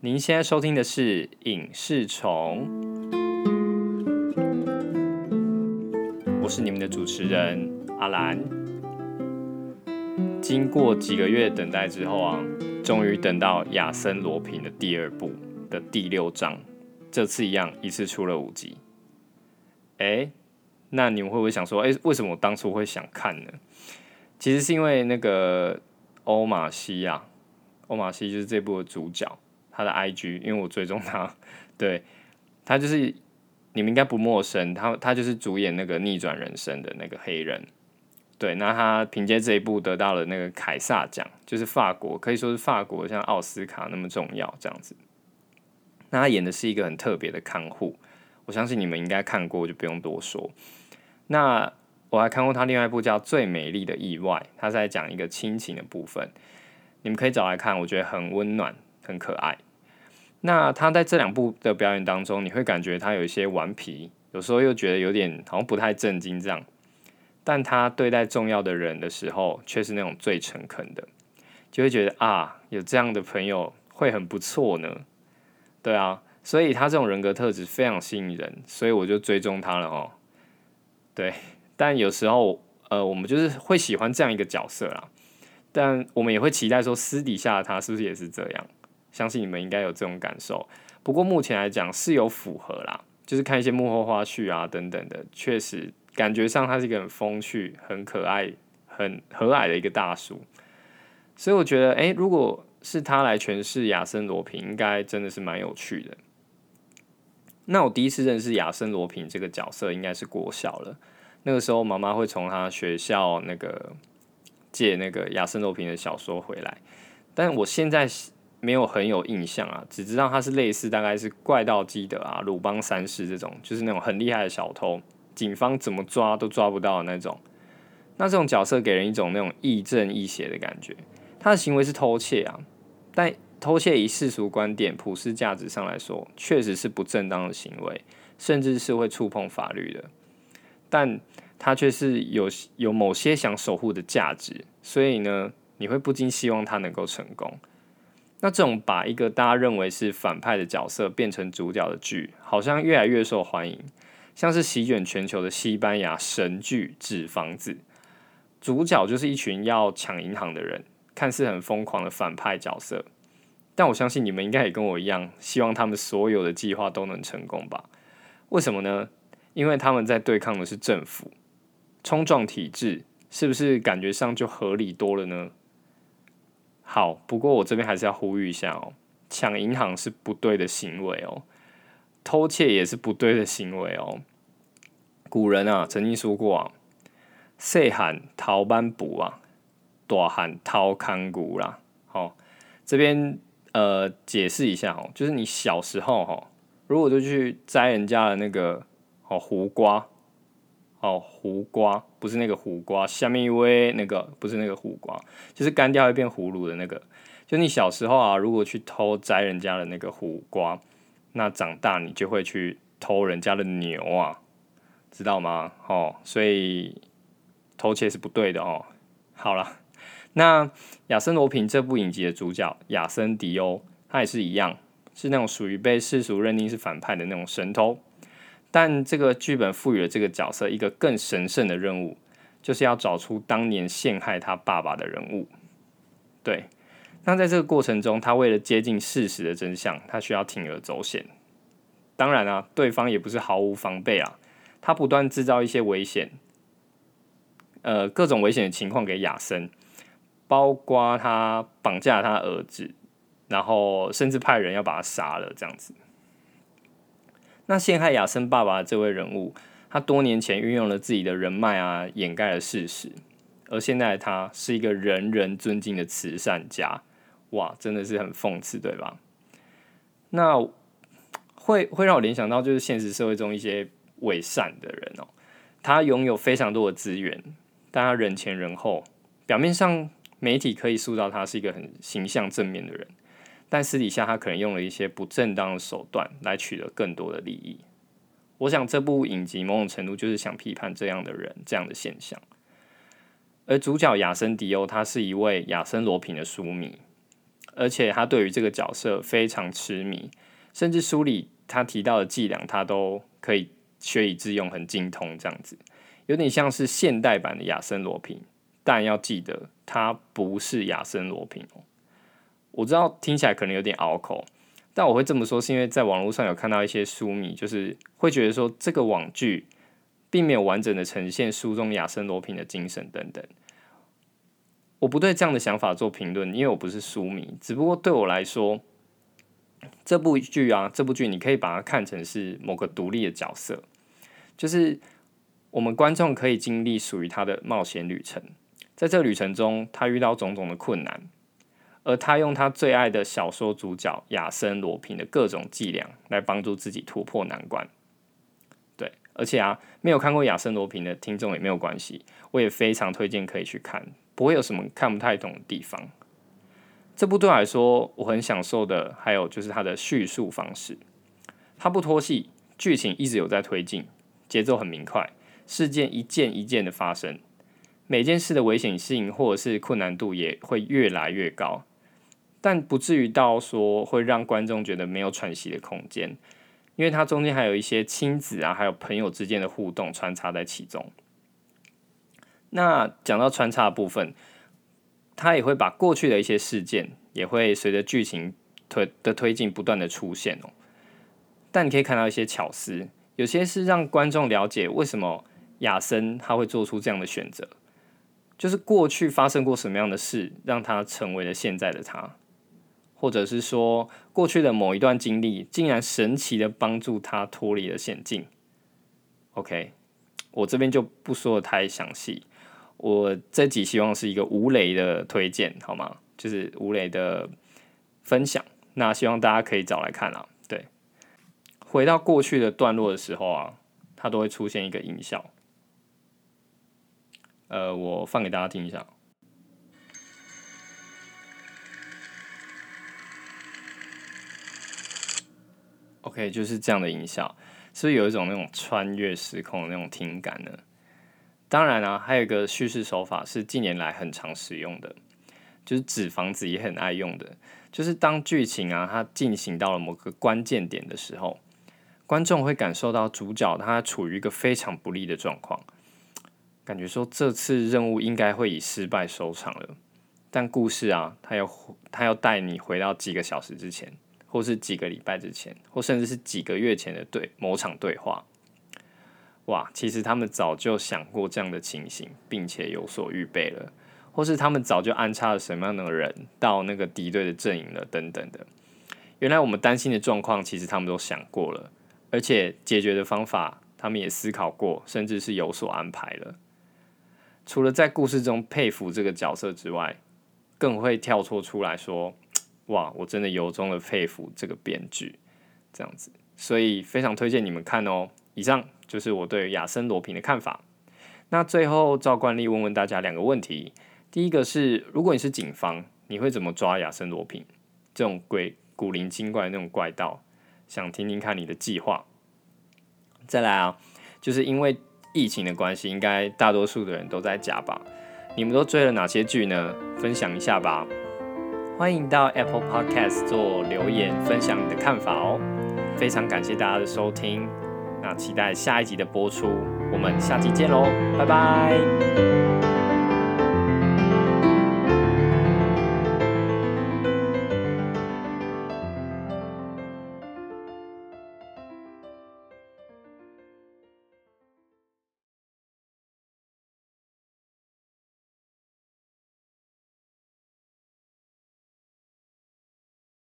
[0.00, 2.68] 您现在收听的是《影视虫》，
[6.40, 8.38] 我是你们的主持人阿兰。
[10.40, 12.40] 经过几个月等待之后啊，
[12.84, 15.32] 终于等到亚森罗平的第二部
[15.68, 16.60] 的第六章，
[17.10, 18.76] 这次一样一次出了五集。
[19.96, 20.30] 哎，
[20.90, 23.50] 那你们会不会想说，哎，为什么我当初会想看呢？
[24.38, 25.80] 其实是因为那个
[26.22, 27.24] 欧马西亚，
[27.88, 29.26] 欧马西就是这部的主角，
[29.78, 31.32] 他的 IG，因为我追踪他，
[31.76, 32.02] 对
[32.64, 33.14] 他就是
[33.74, 37.64] 你们应该不陌生，他他就是主演那个逆转人生的那个黑人，
[38.38, 44.96] 对，那他凭借这一部得到了那个凯撒奖，就是法国可以说是法国像奥斯卡那么重要这样子。
[46.10, 47.96] 那他演的是一个很特别的看护，
[48.46, 50.50] 我相信你们应该看过，就不用多说。
[51.28, 51.72] 那
[52.10, 56.32] 我还看过他另外一部叫《最美丽的意外》，他在讲一个亲情的部分，
[57.02, 58.74] 你们可以找来看，我觉得很温暖、
[59.04, 59.56] 很可爱。
[60.40, 66.64] 那他在这两部的表演当中，你会感觉他有一些顽皮，有时候又觉得有点好像不太正经这样，
[67.42, 71.06] 但他对待重要的人的时候，却是那种最诚恳的，
[71.70, 75.02] 就会觉得啊，有这样的朋友会很不错呢。
[75.82, 80.10] 对啊，所以他这种人格特质非常吸引人，所以我就追踪他了哦。
[81.14, 81.32] 对。
[81.76, 82.60] 但有时候，
[82.90, 85.04] 呃，我们就是会喜欢这样一个角色啦。
[85.70, 88.66] 但我们也会期待说，私底下的他是不是也是这样？
[89.18, 90.68] 相信你们应该有这种感受。
[91.02, 98.52] 不过目前来讲是有符合啦，就是看一些幕后花絮啊等等的，确实感觉上他是一个很风趣、很可爱、
[98.86, 100.40] 很和蔼的一个大叔。
[101.34, 106.16] 所以我觉得，哎，如果是他来诠释亚森罗平，应该真的是蛮有趣的。
[107.64, 110.96] 那我第一次认识亚森罗平这个角色，应该是国小了。
[111.42, 113.92] 那个时候，妈妈会从他学校那个
[114.70, 116.78] 借那个亚森罗平的小说回来，
[117.34, 118.06] 但我现在
[118.60, 125.00] 没有很有印象啊，只知道他是类似大概是怪盗基德啊、鲁邦三世这种，就是那种很厉害的小偷，
[125.34, 127.38] 警方怎么抓都抓不到的那种。
[128.16, 130.96] 那这种角色给人一种那种亦正亦邪的感觉。
[131.38, 132.58] 他的行为是偷窃啊，
[133.14, 138.04] 但偷窃以世俗观点、普世价值上来说，确实是不正当的行为，
[138.38, 140.04] 甚至是会触碰法律的。
[140.90, 141.20] 但
[141.60, 147.58] 他却是有有某些想守护的价值，所以呢，你会不禁希望他能够成功。
[148.40, 153.78] 那这种把一个大家认为是反派的角色变成主角的剧，好像越来越受欢迎。
[154.34, 157.72] 像是席卷全球的西班牙神剧《纸房子》，
[158.60, 160.84] 主角就是一群要抢银行的人，
[161.14, 163.04] 看似很疯狂的反派角色。
[163.74, 167.84] 但我相信你们应该也跟我一样，希望他们所有的计划都能成功吧？
[168.50, 169.08] 为什么呢？
[169.54, 171.32] 因为他们在对抗的是政府
[172.04, 175.50] 冲撞体制，是不是感觉上就合理多了呢？
[176.90, 178.94] 好，不过我这边还是要呼吁一下哦，
[179.28, 181.42] 抢银行是不对的行为哦，
[182.24, 184.20] 偷窃也是不对的行为哦。
[185.28, 186.72] 古人啊曾经说过啊，
[187.58, 189.40] 细喊逃班补啊，
[190.06, 191.78] 大喊掏康骨啦。
[192.06, 192.34] 好，
[192.86, 193.38] 这边
[193.72, 196.48] 呃解释一下哦，就是你小时候哈，
[196.86, 198.86] 如果就去摘人家的那个。
[199.30, 200.06] 哦，胡瓜，
[201.00, 205.16] 哦，胡瓜不是那个胡瓜，下面一位那个不是那个胡瓜，
[205.54, 207.00] 就是干掉会变葫芦的那个。
[207.46, 210.80] 就你小时候啊，如果去偷摘人家的那个胡瓜，
[211.32, 214.40] 那长大你就会去偷人家的牛啊，
[215.10, 215.72] 知道吗？
[215.86, 217.00] 哦，所以
[217.76, 218.84] 偷窃是不对的哦。
[219.34, 219.78] 好了，
[220.32, 220.68] 那
[221.06, 224.76] 亚森罗平这部影集的主角亚森迪欧，他也是一样，
[225.14, 227.98] 是那种属于被世俗认定是反派的那种神偷。
[228.70, 232.16] 但这个剧本赋予了这个角色一个更神圣的任务，
[232.62, 235.46] 就是要找出当年陷害他爸爸的人物。
[236.42, 236.64] 对，
[237.24, 241.24] 那在这个过程中，他为了接近事实的真相，他需要铤而走险。
[242.16, 244.38] 当然啊，对方也不是毫无防备啊，
[244.80, 246.30] 他不断制造一些危险，
[247.82, 249.70] 呃，各种危险的情况给亚森，
[250.46, 252.92] 包括他绑架他儿子，
[253.48, 255.94] 然后甚至派人要把他杀了，这样子。
[257.70, 259.54] 那陷害亚森爸爸的这位人物，
[259.90, 263.12] 他多年前运用了自己的人脉啊，掩盖了事实，
[263.68, 267.02] 而现在他是一个人人尊敬的慈善家，
[267.50, 269.18] 哇，真的是很讽刺，对吧？
[270.30, 270.66] 那
[271.56, 273.86] 会会让我联想到，就是现实社会中一些
[274.20, 275.28] 伪善的人哦，
[275.82, 277.44] 他拥有非常多的资源，
[277.90, 279.04] 但他人前人后，
[279.44, 280.08] 表面上
[280.40, 283.06] 媒体可以塑造他是一个很形象正面的人。
[283.68, 287.80] 但私底下，他可能用了一些不正当的手段来取得更多的利益。
[288.58, 292.40] 我想这部影集某种程度就是想批判这样的人这样的现象。
[293.66, 296.98] 而主角亚森迪欧，他是一位亚森罗平的书迷，
[297.74, 300.30] 而且他对于这个角色非常痴迷，
[300.72, 305.78] 甚至书里他提到的伎俩，他都可以学以致用，很精通这样子，
[306.24, 308.40] 有点像是现代版的亚森罗平。
[308.82, 311.82] 但要记得，他不是亚森罗平哦。
[312.72, 314.44] 我知道听起来可能有点拗口，
[314.94, 319.66] 但我会这么说，是因为在网络上有看到一些书迷，就是会觉得说这个网剧
[320.30, 323.44] 并没有完整的呈现书中亚森罗平的精神等等。
[325.00, 327.56] 我不对这样的想法做评论，因为我不是书迷。
[327.60, 328.80] 只不过对我来说，
[330.04, 333.82] 这部剧啊，这部剧你可以把它看成是某个独立的角色，
[334.56, 334.98] 就是
[335.70, 338.42] 我们观众可以经历属于他的冒险旅程。
[338.96, 341.22] 在这旅程中，他遇到种种的困难，
[342.08, 347.86] 而他用他最爱的小说主角亚森罗平的各种伎俩来帮助自己突破难关。
[348.96, 356.08] 对，而且啊，没有看过亚森罗平的听众也没有关系，我也非常推荐可以去看，不会有什么看不太懂的地方。
[357.14, 360.96] 这部对我来说我很享受的，还有就是它的叙述方式，
[361.76, 364.06] 它不拖戏，剧情一直有在推进，
[364.48, 365.28] 节奏很明快，
[365.66, 367.38] 事件一件一件的发生。
[368.06, 371.84] 每件事的危险性或者是困难度也会越来越高，
[372.68, 376.36] 但不至于到说会让观众觉得没有喘息的空间，
[376.96, 381.10] 因为它中间还有一些亲子啊，还有朋友之间的互动穿插在其中。
[382.68, 384.34] 那讲到穿插的部分，
[385.34, 388.52] 它也会把过去的一些事件也会随着剧情
[388.90, 390.68] 推的推进不断的出现哦。
[391.72, 395.42] 但你可以看到一些巧思，有些是让观众了解为什么
[395.78, 397.66] 亚森他会做出这样的选择。
[398.58, 402.36] 就是过去发生过什么样的事，让他成为了现在的他，
[403.20, 408.46] 或者是说过去的某一段经历，竟然神奇的帮助他脱离了险境。
[409.54, 409.92] OK，
[410.52, 412.46] 我这边就不说的太详细，
[412.96, 416.18] 我这集希望是一个无雷的推荐，好吗？
[416.36, 417.50] 就是无雷的
[418.22, 420.46] 分享，那希望大家可以找来看啊。
[420.68, 420.86] 对，
[421.84, 423.74] 回到过去的段落的时候啊，
[424.14, 425.50] 它都会出现一个音效。
[427.66, 429.04] 呃，我放给大家听一下。
[436.38, 437.52] 可以就是这样的音效，
[437.92, 440.70] 是不是有一种那种穿越时空的那种听感呢？
[441.68, 445.16] 当然啊，还有一个叙事手法是近年来很常使用的，
[445.84, 447.56] 就是纸房子也很爱用的，
[447.90, 451.58] 就是当剧情啊它进行到了某个关键点的时候，
[452.24, 455.82] 观众会感受到主角他处于一个非常不利的状况。
[456.84, 459.96] 感觉说这次任务应该会以失败收场了，
[460.52, 461.68] 但故事啊，他要
[462.12, 464.12] 他要带你回到几个小时之前，
[464.48, 468.44] 或是几个礼拜之前，或甚至是几个月前的对某场对话。
[469.66, 473.92] 哇，其实他们早就想过这样的情形，并且有所预备了，
[474.32, 478.66] 或是他们早就安插了什么样的人到那个敌对的阵营了，等等的。
[479.40, 481.92] 原来我们担心的状况，其实他们都想过了，
[482.30, 486.54] 而且解决的方法，他们也思考过，甚至是有所安排了。
[487.66, 490.16] 除了在故事中佩服这个角色之外，
[490.78, 492.34] 更会跳脱出来说
[492.88, 495.38] ：“哇，我真的由衷的佩服这个编剧。”
[495.90, 498.28] 这样子，所以非常推荐你们看哦。
[498.54, 500.82] 以上就是我对亚森罗平的看法。
[501.48, 503.92] 那最后照惯例问问大家两个问题：
[504.30, 507.64] 第一个是，如果你是警方，你会怎么抓亚森罗平
[508.14, 510.44] 这种鬼古灵精怪的那种怪盗？
[510.86, 512.26] 想听听看你的计划。
[513.46, 513.98] 再来啊，
[514.40, 514.96] 就是因为。
[515.34, 518.00] 疫情的关系，应该大多数的人都在家吧？
[518.56, 519.94] 你们都追了哪些剧呢？
[520.18, 521.06] 分享一下吧。
[521.98, 525.58] 欢迎到 Apple Podcast 做留言，分享你的看法哦。
[526.16, 527.68] 非常感谢大家的收听，
[528.22, 529.66] 那期待下一集的播出。
[530.12, 532.77] 我们下期见喽，拜拜。